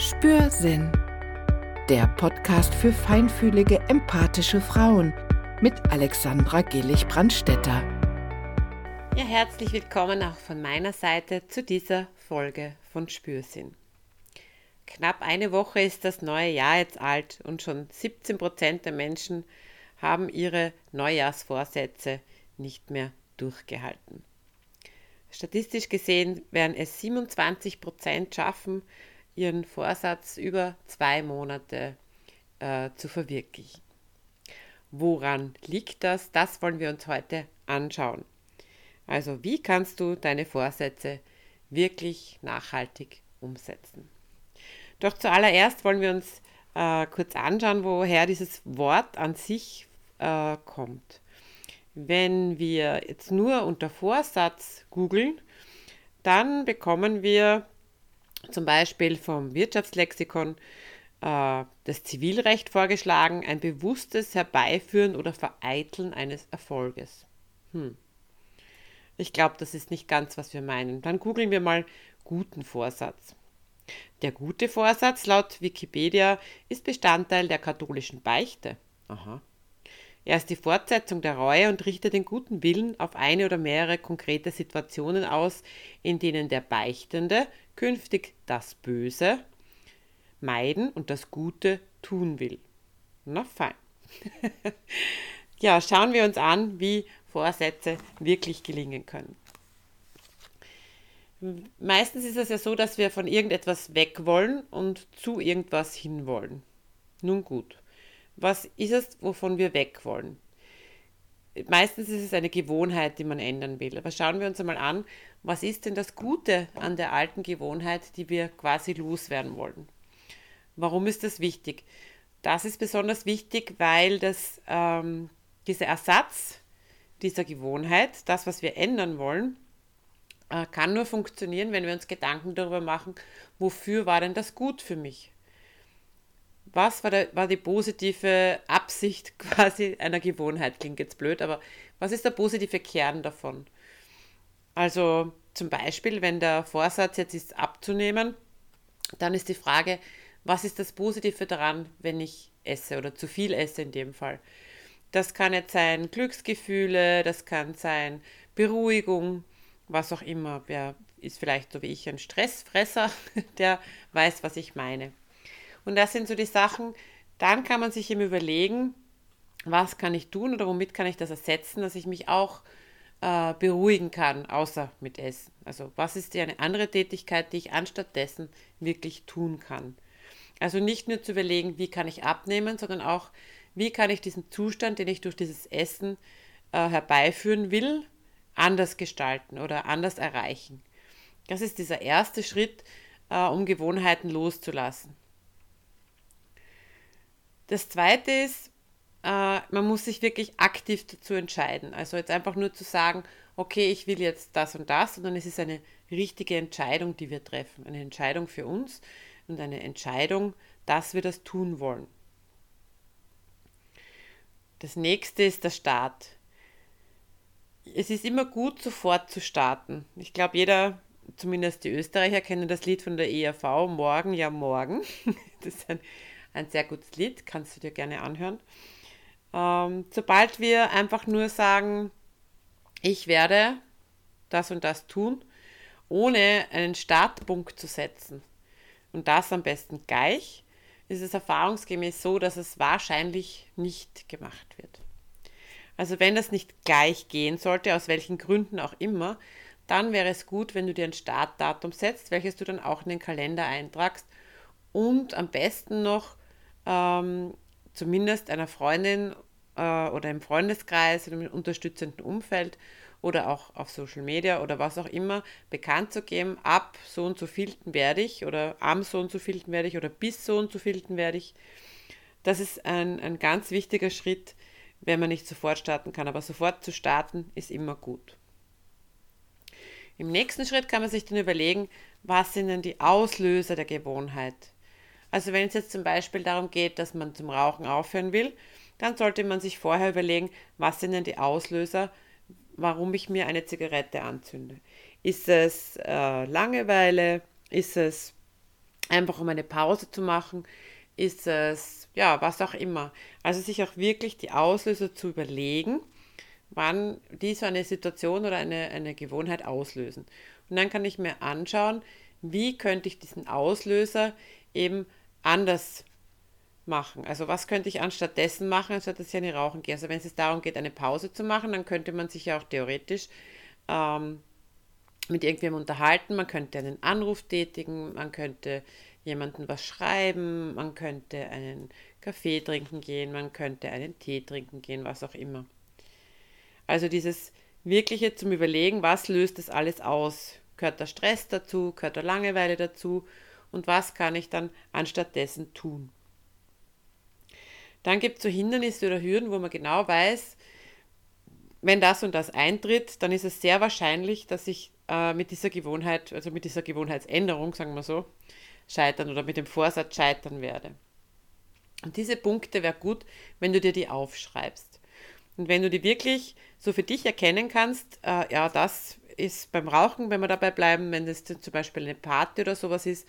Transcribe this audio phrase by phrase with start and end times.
[0.00, 0.92] Spürsinn.
[1.88, 5.12] Der Podcast für feinfühlige, empathische Frauen
[5.60, 7.82] mit Alexandra Gillig-Brandstetter.
[9.16, 13.74] Ja, herzlich willkommen auch von meiner Seite zu dieser Folge von Spürsinn.
[14.86, 19.42] Knapp eine Woche ist das neue Jahr jetzt alt und schon 17 Prozent der Menschen
[20.00, 22.20] haben ihre Neujahrsvorsätze
[22.56, 24.22] nicht mehr durchgehalten.
[25.28, 28.82] Statistisch gesehen werden es 27 Prozent schaffen,
[29.38, 31.96] ihren Vorsatz über zwei Monate
[32.58, 33.80] äh, zu verwirklichen.
[34.90, 36.32] Woran liegt das?
[36.32, 38.24] Das wollen wir uns heute anschauen.
[39.06, 41.20] Also wie kannst du deine Vorsätze
[41.70, 44.08] wirklich nachhaltig umsetzen?
[44.98, 46.42] Doch zuallererst wollen wir uns
[46.74, 49.86] äh, kurz anschauen, woher dieses Wort an sich
[50.18, 51.20] äh, kommt.
[51.94, 55.40] Wenn wir jetzt nur unter Vorsatz googeln,
[56.22, 57.66] dann bekommen wir
[58.50, 60.56] zum Beispiel vom Wirtschaftslexikon
[61.20, 67.26] äh, das Zivilrecht vorgeschlagen, ein bewusstes Herbeiführen oder Vereiteln eines Erfolges.
[67.72, 67.96] Hm.
[69.16, 71.02] Ich glaube, das ist nicht ganz, was wir meinen.
[71.02, 71.84] Dann googeln wir mal
[72.24, 73.34] guten Vorsatz.
[74.22, 76.38] Der gute Vorsatz laut Wikipedia
[76.68, 78.76] ist Bestandteil der katholischen Beichte.
[79.08, 79.40] Aha.
[80.28, 83.96] Er ist die Fortsetzung der Reue und richtet den guten Willen auf eine oder mehrere
[83.96, 85.62] konkrete Situationen aus,
[86.02, 89.38] in denen der Beichtende künftig das Böse
[90.42, 92.58] meiden und das Gute tun will.
[93.24, 93.72] Na fein.
[95.60, 99.34] ja, schauen wir uns an, wie Vorsätze wirklich gelingen können.
[101.80, 106.62] Meistens ist es ja so, dass wir von irgendetwas weg wollen und zu irgendwas hinwollen.
[107.22, 107.78] Nun gut
[108.40, 110.38] was ist es, wovon wir weg wollen?
[111.68, 113.98] Meistens ist es eine Gewohnheit, die man ändern will.
[113.98, 115.04] Aber schauen wir uns einmal an,
[115.42, 119.88] was ist denn das Gute an der alten Gewohnheit, die wir quasi loswerden wollen?
[120.76, 121.84] Warum ist das wichtig?
[122.42, 125.30] Das ist besonders wichtig, weil das, ähm,
[125.66, 126.60] dieser Ersatz
[127.22, 129.56] dieser Gewohnheit, das, was wir ändern wollen,
[130.50, 133.16] äh, kann nur funktionieren, wenn wir uns Gedanken darüber machen,
[133.58, 135.32] wofür war denn das gut für mich?
[136.78, 140.78] Was war, der, war die positive Absicht quasi einer Gewohnheit?
[140.78, 141.60] Klingt jetzt blöd, aber
[141.98, 143.66] was ist der positive Kern davon?
[144.76, 148.36] Also zum Beispiel, wenn der Vorsatz jetzt ist abzunehmen,
[149.18, 149.98] dann ist die Frage,
[150.44, 154.38] was ist das Positive daran, wenn ich esse oder zu viel esse in dem Fall?
[155.10, 158.22] Das kann jetzt sein Glücksgefühle, das kann sein
[158.54, 159.42] Beruhigung,
[159.88, 160.62] was auch immer.
[160.68, 163.10] Wer ist vielleicht so wie ich ein Stressfresser,
[163.58, 163.80] der
[164.12, 165.12] weiß, was ich meine.
[165.88, 166.94] Und das sind so die Sachen,
[167.38, 168.92] dann kann man sich eben überlegen,
[169.64, 172.60] was kann ich tun oder womit kann ich das ersetzen, dass ich mich auch
[173.22, 175.50] äh, beruhigen kann, außer mit Essen.
[175.64, 178.50] Also was ist die eine andere Tätigkeit, die ich anstatt dessen
[178.80, 179.96] wirklich tun kann.
[180.60, 183.30] Also nicht nur zu überlegen, wie kann ich abnehmen, sondern auch,
[183.74, 186.18] wie kann ich diesen Zustand, den ich durch dieses Essen
[186.72, 188.04] äh, herbeiführen will,
[188.54, 190.82] anders gestalten oder anders erreichen.
[191.46, 192.84] Das ist dieser erste Schritt,
[193.30, 195.16] äh, um Gewohnheiten loszulassen.
[197.68, 198.70] Das zweite ist,
[199.22, 201.94] äh, man muss sich wirklich aktiv dazu entscheiden.
[201.94, 203.22] Also jetzt einfach nur zu sagen,
[203.56, 205.80] okay, ich will jetzt das und das, sondern es ist eine
[206.10, 207.86] richtige Entscheidung, die wir treffen.
[207.86, 209.00] Eine Entscheidung für uns
[209.46, 210.54] und eine Entscheidung,
[210.86, 212.06] dass wir das tun wollen.
[214.78, 216.28] Das nächste ist der Start.
[217.94, 220.04] Es ist immer gut, sofort zu starten.
[220.14, 221.02] Ich glaube, jeder,
[221.36, 225.02] zumindest die Österreicher, kennen das Lied von der ERV, Morgen, ja, morgen.
[225.60, 225.98] Das ist ein
[226.52, 228.58] ein sehr gutes Lied, kannst du dir gerne anhören.
[229.52, 232.10] Ähm, sobald wir einfach nur sagen,
[233.02, 233.76] ich werde
[234.48, 235.44] das und das tun,
[236.08, 238.42] ohne einen Startpunkt zu setzen
[239.12, 240.64] und das am besten gleich,
[241.08, 245.00] ist es erfahrungsgemäß so, dass es wahrscheinlich nicht gemacht wird.
[245.96, 249.38] Also wenn das nicht gleich gehen sollte, aus welchen Gründen auch immer,
[249.86, 253.08] dann wäre es gut, wenn du dir ein Startdatum setzt, welches du dann auch in
[253.08, 254.26] den Kalender eintragst
[254.92, 256.36] und am besten noch
[256.88, 257.54] ähm,
[257.92, 259.34] zumindest einer Freundin
[259.76, 262.78] äh, oder im Freundeskreis oder im unterstützenden Umfeld
[263.20, 267.38] oder auch auf Social Media oder was auch immer bekannt zu geben, ab so und
[267.38, 270.58] so vielten werde ich oder am so und so vielten werde ich oder bis so
[270.58, 271.54] und so vielten werde ich.
[272.42, 274.54] Das ist ein, ein ganz wichtiger Schritt,
[275.00, 276.28] wenn man nicht sofort starten kann.
[276.28, 278.36] Aber sofort zu starten ist immer gut.
[280.16, 281.88] Im nächsten Schritt kann man sich dann überlegen,
[282.22, 284.72] was sind denn die Auslöser der Gewohnheit?
[285.30, 288.52] Also wenn es jetzt zum Beispiel darum geht, dass man zum Rauchen aufhören will,
[288.98, 292.10] dann sollte man sich vorher überlegen, was sind denn die Auslöser,
[292.76, 294.80] warum ich mir eine Zigarette anzünde.
[295.22, 297.42] Ist es äh, Langeweile?
[297.70, 298.34] Ist es
[299.08, 300.64] einfach um eine Pause zu machen,
[301.16, 303.12] ist es, ja, was auch immer.
[303.42, 306.00] Also sich auch wirklich die Auslöser zu überlegen,
[306.70, 310.26] wann die so eine Situation oder eine, eine Gewohnheit auslösen.
[310.70, 312.02] Und dann kann ich mir anschauen,
[312.42, 314.32] wie könnte ich diesen Auslöser
[314.74, 315.06] eben
[315.42, 316.04] anders
[316.86, 317.24] machen.
[317.24, 319.94] Also was könnte ich anstattdessen machen, anstatt dass ich eine rauchen gehe.
[319.94, 322.64] Also wenn es darum geht, eine Pause zu machen, dann könnte man sich ja auch
[322.64, 323.28] theoretisch
[323.88, 324.40] ähm,
[325.28, 328.82] mit irgendwem unterhalten, man könnte einen Anruf tätigen, man könnte
[329.24, 331.90] jemandem was schreiben, man könnte einen
[332.22, 335.66] Kaffee trinken gehen, man könnte einen Tee trinken gehen, was auch immer.
[336.86, 337.52] Also dieses
[337.84, 340.54] wirkliche zum Überlegen, was löst das alles aus?
[340.78, 341.92] Gehört der Stress dazu?
[341.94, 343.26] Gehört der Langeweile dazu?
[343.70, 346.10] Und was kann ich dann anstattdessen tun?
[348.02, 350.56] Dann gibt es so Hindernisse oder Hürden, wo man genau weiß,
[351.80, 355.70] wenn das und das eintritt, dann ist es sehr wahrscheinlich, dass ich äh, mit dieser
[355.70, 358.26] Gewohnheit, also mit dieser Gewohnheitsänderung, sagen wir so,
[358.88, 360.92] scheitern oder mit dem Vorsatz scheitern werde.
[362.02, 363.24] Und diese Punkte wäre gut,
[363.60, 365.00] wenn du dir die aufschreibst.
[365.56, 369.88] Und wenn du die wirklich so für dich erkennen kannst, äh, ja, das ist beim
[369.88, 373.26] Rauchen, wenn wir dabei bleiben, wenn das zum Beispiel eine Party oder sowas ist,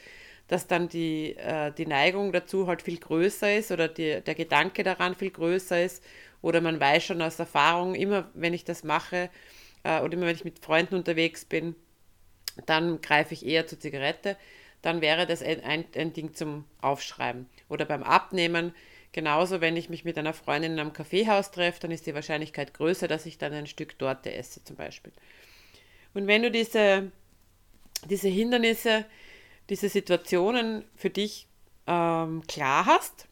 [0.49, 4.83] dass dann die, äh, die Neigung dazu halt viel größer ist oder die, der Gedanke
[4.83, 6.03] daran viel größer ist.
[6.41, 9.29] Oder man weiß schon aus Erfahrung, immer wenn ich das mache
[9.83, 11.75] äh, oder immer wenn ich mit Freunden unterwegs bin,
[12.65, 14.37] dann greife ich eher zur Zigarette.
[14.81, 17.47] Dann wäre das ein, ein, ein Ding zum Aufschreiben.
[17.67, 18.73] Oder beim Abnehmen,
[19.11, 22.73] genauso, wenn ich mich mit einer Freundin in einem Kaffeehaus treffe, dann ist die Wahrscheinlichkeit
[22.73, 25.11] größer, dass ich dann ein Stück Torte esse zum Beispiel.
[26.15, 27.11] Und wenn du diese,
[28.09, 29.05] diese Hindernisse
[29.69, 31.47] diese Situationen für dich
[31.87, 33.27] ähm, klar hast,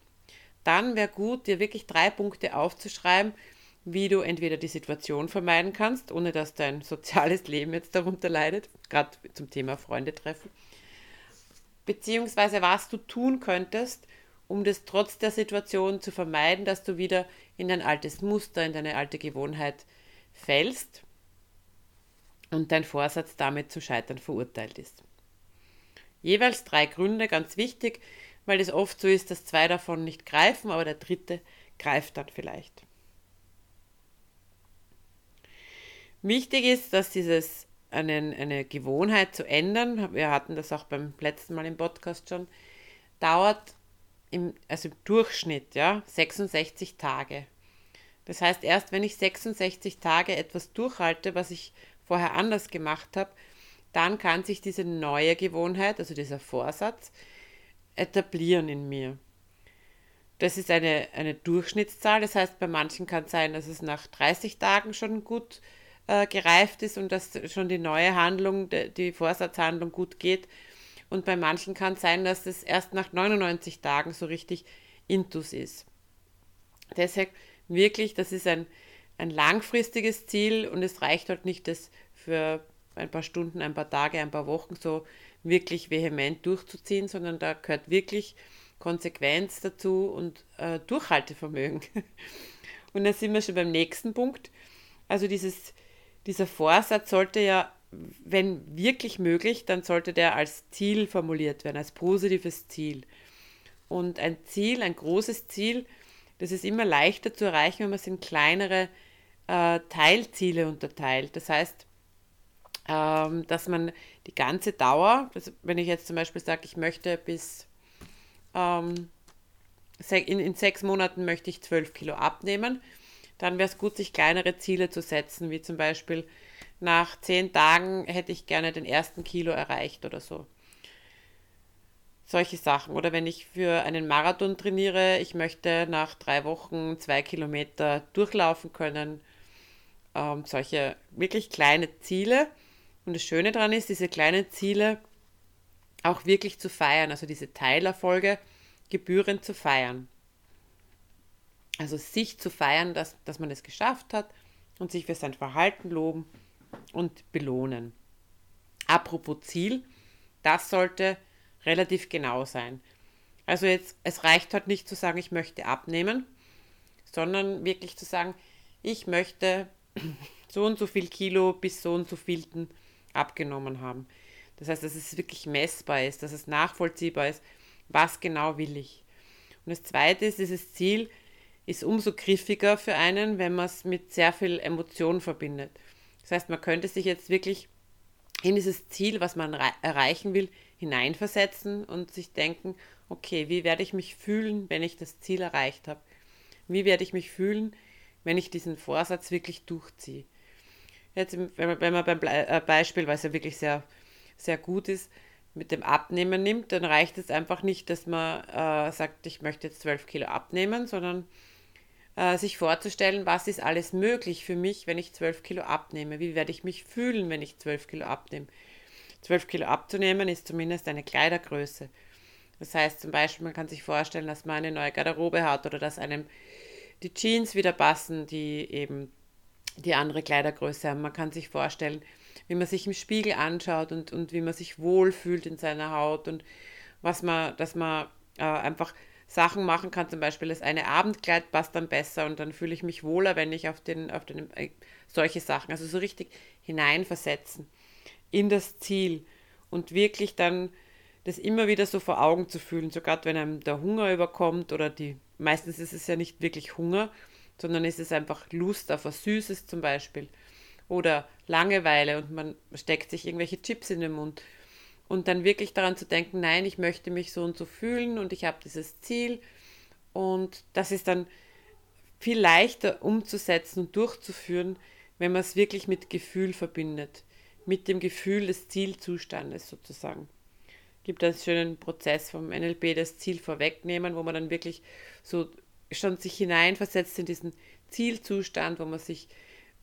[0.64, 3.32] dann wäre gut, dir wirklich drei Punkte aufzuschreiben,
[3.84, 8.68] wie du entweder die Situation vermeiden kannst, ohne dass dein soziales Leben jetzt darunter leidet,
[8.88, 10.50] gerade zum Thema Freunde treffen,
[11.86, 14.06] beziehungsweise was du tun könntest,
[14.46, 17.26] um das trotz der Situation zu vermeiden, dass du wieder
[17.56, 19.84] in dein altes Muster, in deine alte Gewohnheit
[20.32, 21.02] fällst
[22.50, 25.02] und dein Vorsatz damit zu scheitern verurteilt ist.
[26.22, 28.00] Jeweils drei Gründe, ganz wichtig,
[28.46, 31.40] weil es oft so ist, dass zwei davon nicht greifen, aber der dritte
[31.78, 32.82] greift dann vielleicht.
[36.22, 41.54] Wichtig ist, dass dieses einen, eine Gewohnheit zu ändern, wir hatten das auch beim letzten
[41.54, 42.48] Mal im Podcast schon,
[43.20, 43.74] dauert
[44.30, 47.46] im, also im Durchschnitt ja, 66 Tage.
[48.24, 51.72] Das heißt, erst wenn ich 66 Tage etwas durchhalte, was ich
[52.04, 53.30] vorher anders gemacht habe,
[53.98, 57.10] dann kann sich diese neue Gewohnheit, also dieser Vorsatz,
[57.96, 59.18] etablieren in mir.
[60.38, 64.06] Das ist eine, eine Durchschnittszahl, das heißt, bei manchen kann es sein, dass es nach
[64.06, 65.60] 30 Tagen schon gut
[66.06, 70.46] äh, gereift ist und dass schon die neue Handlung, die, Vorsatzhandlung gut geht.
[71.10, 74.64] Und bei manchen kann es sein, dass es erst nach 99 Tagen so richtig
[75.08, 75.86] intus ist.
[76.96, 77.30] Deshalb
[77.66, 78.64] wirklich, das ist ein,
[79.16, 83.88] ein langfristiges Ziel und es reicht halt nicht, das für ein paar Stunden, ein paar
[83.88, 85.06] Tage, ein paar Wochen so
[85.42, 88.34] wirklich vehement durchzuziehen, sondern da gehört wirklich
[88.78, 91.80] Konsequenz dazu und äh, Durchhaltevermögen.
[92.92, 94.50] und da sind wir schon beim nächsten Punkt.
[95.08, 95.74] Also dieses,
[96.26, 101.92] dieser Vorsatz sollte ja, wenn wirklich möglich, dann sollte der als Ziel formuliert werden, als
[101.92, 103.02] positives Ziel.
[103.88, 105.86] Und ein Ziel, ein großes Ziel,
[106.38, 108.88] das ist immer leichter zu erreichen, wenn man es in kleinere
[109.48, 111.34] äh, Teilziele unterteilt.
[111.34, 111.86] Das heißt,
[112.88, 113.92] ähm, dass man
[114.26, 117.66] die ganze Dauer, also wenn ich jetzt zum Beispiel sage, ich möchte bis
[118.54, 119.10] ähm,
[120.10, 122.80] in, in sechs Monaten möchte ich zwölf Kilo abnehmen,
[123.36, 126.26] dann wäre es gut, sich kleinere Ziele zu setzen, wie zum Beispiel
[126.80, 130.46] nach zehn Tagen hätte ich gerne den ersten Kilo erreicht oder so.
[132.26, 132.94] Solche Sachen.
[132.94, 138.72] Oder wenn ich für einen Marathon trainiere, ich möchte nach drei Wochen zwei Kilometer durchlaufen
[138.72, 139.20] können.
[140.14, 142.48] Ähm, solche wirklich kleine Ziele
[143.08, 145.00] und das Schöne daran ist, diese kleinen Ziele
[146.02, 148.38] auch wirklich zu feiern, also diese Teilerfolge
[148.90, 150.08] gebührend zu feiern.
[151.78, 154.32] Also sich zu feiern, dass, dass man es geschafft hat
[154.78, 156.26] und sich für sein Verhalten loben
[156.92, 157.92] und belohnen.
[158.86, 159.84] Apropos Ziel,
[160.42, 161.16] das sollte
[161.64, 162.80] relativ genau sein.
[163.46, 166.26] Also jetzt, es reicht halt nicht zu sagen, ich möchte abnehmen,
[167.10, 168.34] sondern wirklich zu sagen,
[168.82, 169.66] ich möchte
[170.48, 172.68] so und so viel Kilo bis so und so vielten
[173.18, 174.06] abgenommen haben.
[174.56, 177.42] Das heißt, dass es wirklich messbar ist, dass es nachvollziehbar ist,
[177.88, 179.04] was genau will ich.
[179.64, 181.10] Und das Zweite ist, dieses Ziel
[181.66, 185.70] ist umso griffiger für einen, wenn man es mit sehr viel Emotion verbindet.
[186.22, 187.68] Das heißt, man könnte sich jetzt wirklich
[188.42, 190.48] in dieses Ziel, was man erreichen will,
[190.78, 192.74] hineinversetzen und sich denken,
[193.08, 196.00] okay, wie werde ich mich fühlen, wenn ich das Ziel erreicht habe?
[196.68, 197.74] Wie werde ich mich fühlen,
[198.24, 200.24] wenn ich diesen Vorsatz wirklich durchziehe?
[201.18, 203.82] Jetzt, wenn man, beim äh, Beispiel, weil es ja wirklich sehr,
[204.36, 205.10] sehr gut ist,
[205.52, 209.66] mit dem Abnehmen nimmt, dann reicht es einfach nicht, dass man äh, sagt, ich möchte
[209.66, 211.26] jetzt 12 Kilo abnehmen, sondern
[212.14, 216.20] äh, sich vorzustellen, was ist alles möglich für mich, wenn ich 12 Kilo abnehme.
[216.20, 218.46] Wie werde ich mich fühlen, wenn ich 12 Kilo abnehme?
[219.22, 221.88] 12 Kilo abzunehmen ist zumindest eine Kleidergröße.
[222.60, 225.80] Das heißt zum Beispiel, man kann sich vorstellen, dass man eine neue Garderobe hat oder
[225.80, 226.26] dass einem
[227.02, 229.10] die Jeans wieder passen, die eben
[229.78, 231.00] die andere Kleidergröße haben.
[231.00, 232.02] Man kann sich vorstellen,
[232.46, 236.28] wie man sich im Spiegel anschaut und, und wie man sich wohlfühlt in seiner Haut
[236.28, 236.44] und
[237.02, 238.06] was man, dass man
[238.38, 238.94] äh, einfach
[239.26, 242.82] Sachen machen kann, zum Beispiel das eine Abendkleid passt dann besser und dann fühle ich
[242.82, 244.70] mich wohler, wenn ich auf den, auf den, äh,
[245.06, 246.30] solche Sachen, also so richtig
[246.62, 247.68] hineinversetzen
[248.30, 249.26] in das Ziel
[249.70, 250.70] und wirklich dann
[251.24, 254.88] das immer wieder so vor Augen zu fühlen, sogar wenn einem der Hunger überkommt oder
[254.88, 257.10] die, meistens ist es ja nicht wirklich Hunger,
[257.60, 260.28] sondern ist es einfach Lust auf was Süßes zum Beispiel.
[260.88, 264.42] Oder Langeweile und man steckt sich irgendwelche Chips in den Mund.
[265.08, 268.32] Und dann wirklich daran zu denken, nein, ich möchte mich so und so fühlen und
[268.32, 269.40] ich habe dieses Ziel.
[270.12, 271.26] Und das ist dann
[272.18, 274.76] viel leichter umzusetzen und durchzuführen,
[275.18, 277.22] wenn man es wirklich mit Gefühl verbindet,
[277.66, 280.28] mit dem Gefühl des Zielzustandes sozusagen.
[281.04, 284.82] Gibt einen schönen Prozess vom NLP, das Ziel vorwegnehmen, wo man dann wirklich
[285.22, 285.48] so
[285.90, 287.52] schon sich hineinversetzt in diesen
[287.88, 289.28] Zielzustand, wo man sich